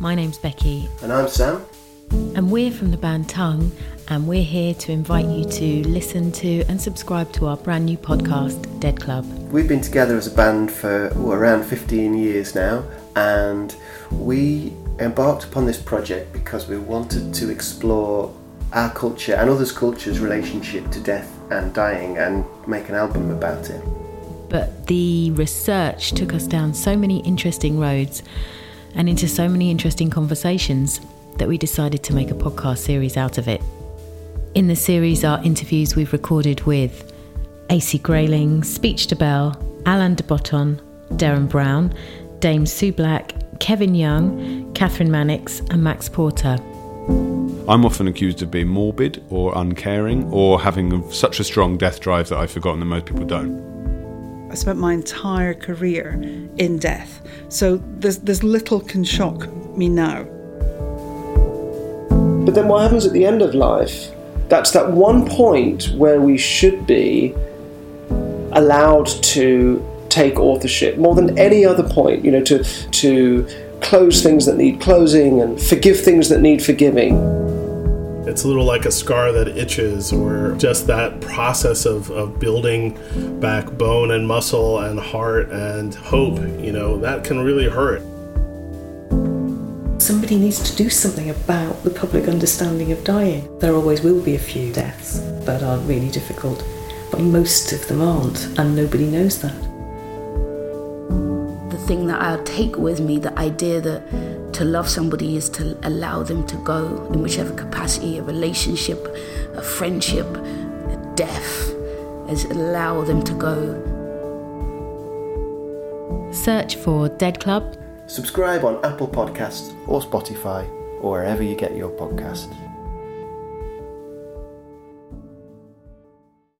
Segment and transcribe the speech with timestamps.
[0.00, 0.88] My name's Becky.
[1.02, 1.64] And I'm Sam.
[2.12, 3.72] And we're from the band Tunng,
[4.06, 7.96] and we're here to invite you to listen to and subscribe to our brand new
[7.96, 9.24] podcast, Dead Club.
[9.50, 12.84] We've been together as a band for around 15 years now,
[13.16, 13.74] and
[14.12, 18.32] we embarked upon this project because we wanted to explore
[18.74, 23.68] our culture and others' cultures' relationship to death and dying and make an album about
[23.68, 23.82] it.
[24.48, 28.22] But the research took us down so many interesting roads
[28.94, 31.00] and into so many interesting conversations
[31.38, 33.62] that we decided to make a podcast series out of it.
[34.54, 37.12] In the series are interviews we've recorded with
[37.70, 39.56] AC Grayling, Speech to Bell,
[39.86, 40.80] Alain de Botton,
[41.12, 41.94] Derren Brown,
[42.40, 46.56] Dame Sue Black, Kevin Young, Kathryn Mannix, and Max Porter.
[47.68, 52.28] I'm often accused of being morbid or uncaring or having such a strong death drive
[52.30, 53.77] that I've forgotten that most people don't.
[54.50, 56.12] I spent my entire career
[56.56, 60.24] in death, so there's, there's little can shock me now.
[62.44, 64.10] But then what happens at the end of life?
[64.48, 67.34] That's that one point where we should be
[68.52, 73.46] allowed to take authorship more than any other point, you know, to, to
[73.82, 77.16] close things that need closing and forgive things that need forgiving.
[78.28, 82.98] It's a little like a scar that itches, or just that process of, of building
[83.40, 88.02] back bone and muscle and heart and hope, you know, that can really hurt.
[90.00, 93.58] Somebody needs to do something about the public understanding of dying.
[93.60, 96.62] There always will be a few deaths that are really difficult,
[97.10, 99.67] but most of them aren't, and nobody knows that.
[101.88, 105.74] The thing that I'll take with me, the idea that to love somebody is to
[105.84, 109.02] allow them to go in whichever capacity a relationship,
[109.54, 111.72] a friendship, a death
[112.28, 113.80] is allow them to go.
[116.30, 117.74] Search for Dead Club
[118.06, 120.68] Subscribe on Apple Podcasts or Spotify
[121.00, 122.54] or wherever you get your podcasts.